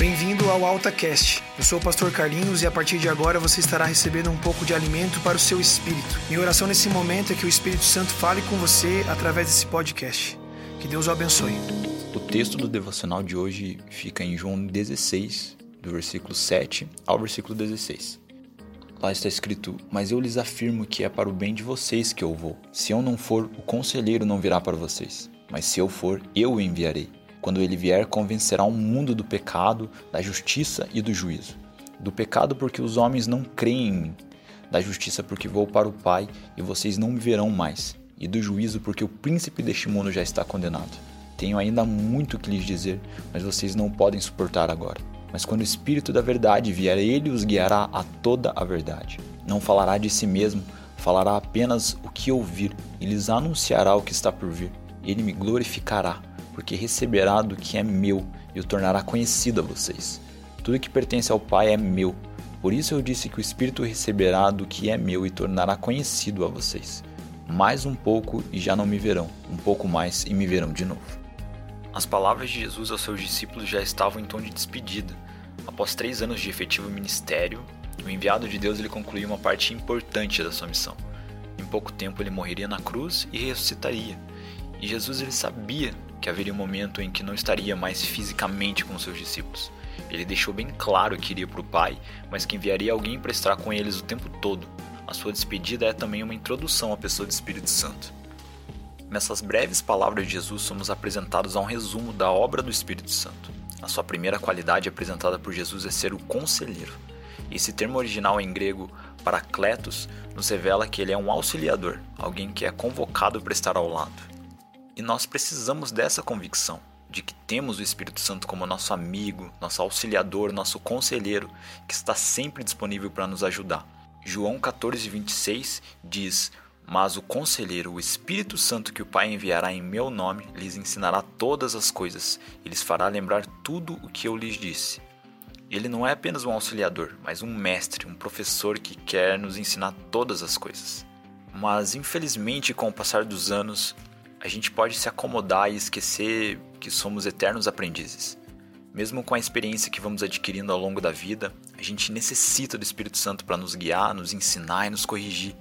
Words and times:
Bem-vindo 0.00 0.48
ao 0.48 0.64
AltaCast. 0.64 1.42
Eu 1.58 1.62
sou 1.62 1.78
o 1.78 1.82
pastor 1.82 2.10
Carlinhos 2.10 2.62
e 2.62 2.66
a 2.66 2.70
partir 2.70 2.98
de 2.98 3.06
agora 3.06 3.38
você 3.38 3.60
estará 3.60 3.84
recebendo 3.84 4.30
um 4.30 4.36
pouco 4.38 4.64
de 4.64 4.72
alimento 4.72 5.20
para 5.20 5.36
o 5.36 5.38
seu 5.38 5.60
espírito. 5.60 6.18
Minha 6.26 6.40
oração 6.40 6.66
nesse 6.66 6.88
momento 6.88 7.34
é 7.34 7.36
que 7.36 7.44
o 7.44 7.48
Espírito 7.48 7.84
Santo 7.84 8.10
fale 8.10 8.40
com 8.48 8.56
você 8.56 9.04
através 9.10 9.48
desse 9.48 9.66
podcast. 9.66 10.38
Que 10.80 10.88
Deus 10.88 11.06
o 11.06 11.10
abençoe. 11.10 11.52
O 12.14 12.18
texto 12.18 12.56
do 12.56 12.66
devocional 12.66 13.22
de 13.22 13.36
hoje 13.36 13.78
fica 13.90 14.24
em 14.24 14.38
João 14.38 14.66
16, 14.66 15.58
do 15.82 15.90
versículo 15.90 16.34
7 16.34 16.88
ao 17.06 17.18
versículo 17.18 17.54
16. 17.54 18.18
Lá 19.02 19.12
está 19.12 19.28
escrito: 19.28 19.76
Mas 19.92 20.10
eu 20.10 20.18
lhes 20.18 20.38
afirmo 20.38 20.86
que 20.86 21.04
é 21.04 21.10
para 21.10 21.28
o 21.28 21.32
bem 21.34 21.52
de 21.52 21.62
vocês 21.62 22.14
que 22.14 22.24
eu 22.24 22.34
vou. 22.34 22.56
Se 22.72 22.90
eu 22.90 23.02
não 23.02 23.18
for, 23.18 23.50
o 23.58 23.60
conselheiro 23.60 24.24
não 24.24 24.40
virá 24.40 24.62
para 24.62 24.78
vocês. 24.78 25.28
Mas 25.50 25.66
se 25.66 25.78
eu 25.78 25.90
for, 25.90 26.22
eu 26.34 26.54
o 26.54 26.60
enviarei. 26.60 27.19
Quando 27.40 27.60
ele 27.60 27.76
vier, 27.76 28.06
convencerá 28.06 28.64
o 28.64 28.70
mundo 28.70 29.14
do 29.14 29.24
pecado, 29.24 29.90
da 30.12 30.20
justiça 30.20 30.88
e 30.92 31.00
do 31.00 31.14
juízo. 31.14 31.56
Do 31.98 32.12
pecado, 32.12 32.54
porque 32.54 32.82
os 32.82 32.96
homens 32.96 33.26
não 33.26 33.42
creem 33.42 33.88
em 33.88 33.92
mim. 33.92 34.14
Da 34.70 34.80
justiça, 34.80 35.22
porque 35.22 35.48
vou 35.48 35.66
para 35.66 35.88
o 35.88 35.92
Pai 35.92 36.28
e 36.56 36.62
vocês 36.62 36.98
não 36.98 37.10
me 37.10 37.18
verão 37.18 37.48
mais. 37.50 37.96
E 38.18 38.28
do 38.28 38.40
juízo, 38.42 38.80
porque 38.80 39.02
o 39.02 39.08
príncipe 39.08 39.62
deste 39.62 39.88
mundo 39.88 40.12
já 40.12 40.22
está 40.22 40.44
condenado. 40.44 40.98
Tenho 41.36 41.56
ainda 41.56 41.84
muito 41.84 42.38
que 42.38 42.50
lhes 42.50 42.66
dizer, 42.66 43.00
mas 43.32 43.42
vocês 43.42 43.74
não 43.74 43.90
podem 43.90 44.20
suportar 44.20 44.70
agora. 44.70 45.00
Mas 45.32 45.44
quando 45.44 45.60
o 45.60 45.64
Espírito 45.64 46.12
da 46.12 46.20
Verdade 46.20 46.72
vier, 46.72 46.98
ele 46.98 47.30
os 47.30 47.44
guiará 47.44 47.88
a 47.92 48.04
toda 48.04 48.52
a 48.54 48.62
verdade. 48.64 49.18
Não 49.46 49.60
falará 49.60 49.96
de 49.96 50.10
si 50.10 50.26
mesmo, 50.26 50.62
falará 50.98 51.36
apenas 51.36 51.96
o 52.04 52.10
que 52.10 52.30
ouvir 52.30 52.76
e 53.00 53.06
lhes 53.06 53.30
anunciará 53.30 53.94
o 53.96 54.02
que 54.02 54.12
está 54.12 54.30
por 54.30 54.50
vir. 54.50 54.70
Ele 55.02 55.22
me 55.22 55.32
glorificará 55.32 56.20
porque 56.60 56.76
receberá 56.76 57.40
do 57.40 57.56
que 57.56 57.78
é 57.78 57.82
meu 57.82 58.22
e 58.54 58.60
o 58.60 58.64
tornará 58.64 59.00
conhecido 59.00 59.62
a 59.62 59.64
vocês. 59.64 60.20
Tudo 60.62 60.78
que 60.78 60.90
pertence 60.90 61.32
ao 61.32 61.40
Pai 61.40 61.72
é 61.72 61.76
meu. 61.78 62.14
Por 62.60 62.74
isso 62.74 62.92
eu 62.92 63.00
disse 63.00 63.30
que 63.30 63.38
o 63.38 63.40
Espírito 63.40 63.82
receberá 63.82 64.50
do 64.50 64.66
que 64.66 64.90
é 64.90 64.98
meu 64.98 65.24
e 65.24 65.30
tornará 65.30 65.74
conhecido 65.74 66.44
a 66.44 66.48
vocês. 66.48 67.02
Mais 67.48 67.86
um 67.86 67.94
pouco 67.94 68.44
e 68.52 68.60
já 68.60 68.76
não 68.76 68.84
me 68.84 68.98
verão, 68.98 69.30
um 69.50 69.56
pouco 69.56 69.88
mais 69.88 70.26
e 70.26 70.34
me 70.34 70.46
verão 70.46 70.70
de 70.70 70.84
novo. 70.84 71.00
As 71.94 72.04
palavras 72.04 72.50
de 72.50 72.60
Jesus 72.60 72.90
aos 72.90 73.00
seus 73.00 73.22
discípulos 73.22 73.66
já 73.66 73.80
estavam 73.80 74.20
em 74.20 74.26
tom 74.26 74.38
de 74.38 74.50
despedida. 74.50 75.16
Após 75.66 75.94
três 75.94 76.20
anos 76.20 76.42
de 76.42 76.50
efetivo 76.50 76.90
ministério, 76.90 77.64
o 78.04 78.10
enviado 78.10 78.46
de 78.46 78.58
Deus 78.58 78.78
ele 78.78 78.90
concluiu 78.90 79.28
uma 79.28 79.38
parte 79.38 79.72
importante 79.72 80.42
da 80.42 80.52
sua 80.52 80.68
missão. 80.68 80.94
Em 81.58 81.64
pouco 81.64 81.90
tempo 81.90 82.22
ele 82.22 82.28
morreria 82.28 82.68
na 82.68 82.80
cruz 82.80 83.26
e 83.32 83.38
ressuscitaria. 83.38 84.18
E 84.78 84.86
Jesus 84.86 85.22
ele 85.22 85.32
sabia 85.32 85.94
que 86.20 86.28
haveria 86.28 86.52
um 86.52 86.56
momento 86.56 87.00
em 87.00 87.10
que 87.10 87.22
não 87.22 87.34
estaria 87.34 87.74
mais 87.74 88.04
fisicamente 88.04 88.84
com 88.84 88.98
seus 88.98 89.18
discípulos. 89.18 89.70
Ele 90.10 90.24
deixou 90.24 90.52
bem 90.52 90.68
claro 90.76 91.16
que 91.16 91.32
iria 91.32 91.46
para 91.46 91.60
o 91.60 91.64
Pai, 91.64 91.98
mas 92.30 92.44
que 92.44 92.56
enviaria 92.56 92.92
alguém 92.92 93.18
para 93.18 93.30
estar 93.30 93.56
com 93.56 93.72
eles 93.72 93.98
o 93.98 94.04
tempo 94.04 94.28
todo. 94.40 94.66
A 95.06 95.14
sua 95.14 95.32
despedida 95.32 95.86
é 95.86 95.92
também 95.92 96.22
uma 96.22 96.34
introdução 96.34 96.92
à 96.92 96.96
pessoa 96.96 97.26
do 97.26 97.32
Espírito 97.32 97.70
Santo. 97.70 98.12
Nessas 99.08 99.40
breves 99.40 99.82
palavras 99.82 100.24
de 100.24 100.32
Jesus, 100.32 100.62
somos 100.62 100.88
apresentados 100.88 101.56
a 101.56 101.60
um 101.60 101.64
resumo 101.64 102.12
da 102.12 102.30
obra 102.30 102.62
do 102.62 102.70
Espírito 102.70 103.10
Santo. 103.10 103.50
A 103.82 103.88
sua 103.88 104.04
primeira 104.04 104.38
qualidade 104.38 104.88
apresentada 104.88 105.38
por 105.38 105.52
Jesus 105.52 105.84
é 105.84 105.90
ser 105.90 106.14
o 106.14 106.18
conselheiro. 106.18 106.92
Esse 107.50 107.72
termo 107.72 107.98
original 107.98 108.40
em 108.40 108.52
grego, 108.52 108.88
paracletos, 109.24 110.08
nos 110.34 110.48
revela 110.48 110.86
que 110.86 111.02
ele 111.02 111.10
é 111.10 111.18
um 111.18 111.30
auxiliador, 111.30 111.98
alguém 112.16 112.52
que 112.52 112.64
é 112.64 112.70
convocado 112.70 113.40
para 113.40 113.52
estar 113.52 113.76
ao 113.76 113.88
lado. 113.88 114.39
E 114.96 115.02
nós 115.02 115.26
precisamos 115.26 115.92
dessa 115.92 116.22
convicção 116.22 116.80
de 117.10 117.22
que 117.22 117.34
temos 117.34 117.78
o 117.78 117.82
Espírito 117.82 118.20
Santo 118.20 118.46
como 118.46 118.64
nosso 118.64 118.94
amigo, 118.94 119.52
nosso 119.60 119.82
auxiliador, 119.82 120.52
nosso 120.52 120.78
conselheiro, 120.78 121.50
que 121.88 121.94
está 121.94 122.14
sempre 122.14 122.62
disponível 122.62 123.10
para 123.10 123.26
nos 123.26 123.42
ajudar. 123.42 123.86
João 124.24 124.60
14, 124.60 125.08
26 125.08 125.82
diz: 126.04 126.52
Mas 126.86 127.16
o 127.16 127.22
conselheiro, 127.22 127.92
o 127.92 128.00
Espírito 128.00 128.56
Santo 128.56 128.92
que 128.92 129.02
o 129.02 129.06
Pai 129.06 129.32
enviará 129.32 129.72
em 129.72 129.82
meu 129.82 130.08
nome, 130.08 130.46
lhes 130.54 130.76
ensinará 130.76 131.20
todas 131.22 131.74
as 131.74 131.90
coisas 131.90 132.38
e 132.64 132.68
lhes 132.68 132.82
fará 132.82 133.08
lembrar 133.08 133.44
tudo 133.64 133.94
o 134.04 134.08
que 134.08 134.28
eu 134.28 134.36
lhes 134.36 134.56
disse. 134.56 135.00
Ele 135.68 135.88
não 135.88 136.06
é 136.06 136.12
apenas 136.12 136.44
um 136.44 136.50
auxiliador, 136.50 137.14
mas 137.22 137.42
um 137.42 137.54
mestre, 137.54 138.06
um 138.06 138.14
professor 138.14 138.78
que 138.78 138.96
quer 138.96 139.38
nos 139.38 139.56
ensinar 139.56 139.94
todas 140.10 140.42
as 140.42 140.58
coisas. 140.58 141.06
Mas 141.52 141.94
infelizmente, 141.94 142.74
com 142.74 142.88
o 142.88 142.92
passar 142.92 143.24
dos 143.24 143.50
anos, 143.52 143.94
a 144.40 144.48
gente 144.48 144.70
pode 144.70 144.96
se 144.96 145.08
acomodar 145.08 145.70
e 145.70 145.76
esquecer 145.76 146.58
que 146.80 146.90
somos 146.90 147.26
eternos 147.26 147.68
aprendizes. 147.68 148.38
Mesmo 148.92 149.22
com 149.22 149.34
a 149.34 149.38
experiência 149.38 149.90
que 149.90 150.00
vamos 150.00 150.22
adquirindo 150.22 150.72
ao 150.72 150.78
longo 150.78 151.00
da 151.00 151.12
vida, 151.12 151.54
a 151.78 151.82
gente 151.82 152.10
necessita 152.10 152.78
do 152.78 152.82
Espírito 152.82 153.18
Santo 153.18 153.44
para 153.44 153.58
nos 153.58 153.74
guiar, 153.74 154.14
nos 154.14 154.32
ensinar 154.32 154.86
e 154.86 154.90
nos 154.90 155.04
corrigir. 155.04 155.54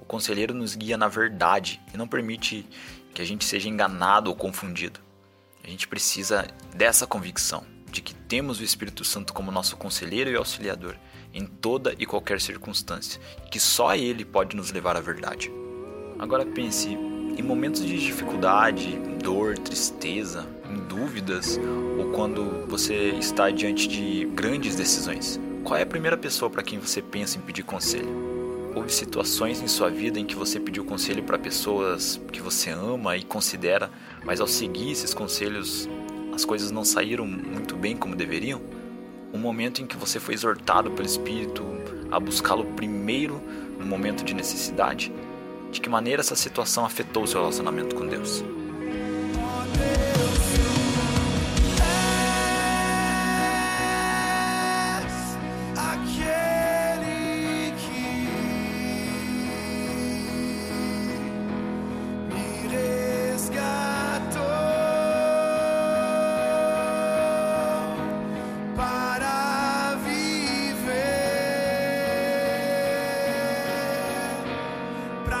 O 0.00 0.04
conselheiro 0.04 0.54
nos 0.54 0.76
guia 0.76 0.96
na 0.96 1.08
verdade 1.08 1.80
e 1.92 1.96
não 1.96 2.06
permite 2.06 2.64
que 3.12 3.20
a 3.20 3.24
gente 3.24 3.44
seja 3.44 3.68
enganado 3.68 4.30
ou 4.30 4.36
confundido. 4.36 5.00
A 5.62 5.68
gente 5.68 5.88
precisa 5.88 6.46
dessa 6.74 7.06
convicção 7.06 7.64
de 7.90 8.00
que 8.00 8.14
temos 8.14 8.60
o 8.60 8.64
Espírito 8.64 9.04
Santo 9.04 9.32
como 9.32 9.50
nosso 9.50 9.76
conselheiro 9.76 10.30
e 10.30 10.36
auxiliador 10.36 10.96
em 11.34 11.44
toda 11.44 11.94
e 11.98 12.06
qualquer 12.06 12.40
circunstância, 12.40 13.20
que 13.50 13.60
só 13.60 13.94
ele 13.94 14.24
pode 14.24 14.56
nos 14.56 14.72
levar 14.72 14.96
à 14.96 15.00
verdade. 15.00 15.50
Agora 16.18 16.46
pense, 16.46 16.96
em 17.36 17.42
momentos 17.42 17.84
de 17.84 17.98
dificuldade, 17.98 18.98
dor, 19.22 19.58
tristeza, 19.58 20.46
em 20.68 20.76
dúvidas 20.88 21.58
ou 21.98 22.12
quando 22.12 22.66
você 22.68 23.10
está 23.18 23.50
diante 23.50 23.88
de 23.88 24.26
grandes 24.26 24.76
decisões, 24.76 25.40
qual 25.64 25.78
é 25.78 25.82
a 25.82 25.86
primeira 25.86 26.16
pessoa 26.16 26.50
para 26.50 26.62
quem 26.62 26.78
você 26.78 27.02
pensa 27.02 27.38
em 27.38 27.40
pedir 27.40 27.62
conselho? 27.62 28.30
Houve 28.74 28.92
situações 28.92 29.60
em 29.60 29.66
sua 29.66 29.90
vida 29.90 30.18
em 30.18 30.24
que 30.24 30.34
você 30.34 30.60
pediu 30.60 30.84
conselho 30.84 31.22
para 31.22 31.38
pessoas 31.38 32.20
que 32.32 32.40
você 32.40 32.70
ama 32.70 33.16
e 33.16 33.24
considera, 33.24 33.90
mas 34.24 34.40
ao 34.40 34.46
seguir 34.46 34.92
esses 34.92 35.12
conselhos 35.12 35.88
as 36.32 36.44
coisas 36.44 36.70
não 36.70 36.84
saíram 36.84 37.26
muito 37.26 37.76
bem 37.76 37.96
como 37.96 38.14
deveriam? 38.14 38.60
Um 39.32 39.38
momento 39.38 39.82
em 39.82 39.86
que 39.86 39.96
você 39.96 40.18
foi 40.20 40.34
exortado 40.34 40.90
pelo 40.90 41.06
Espírito 41.06 41.64
a 42.10 42.18
buscá-lo 42.18 42.64
primeiro 42.64 43.40
no 43.78 43.84
momento 43.84 44.24
de 44.24 44.34
necessidade? 44.34 45.12
De 45.70 45.80
que 45.80 45.88
maneira 45.88 46.20
essa 46.20 46.34
situação 46.34 46.84
afetou 46.84 47.22
o 47.22 47.26
seu 47.26 47.40
relacionamento 47.40 47.94
com 47.94 48.06
Deus? 48.06 48.42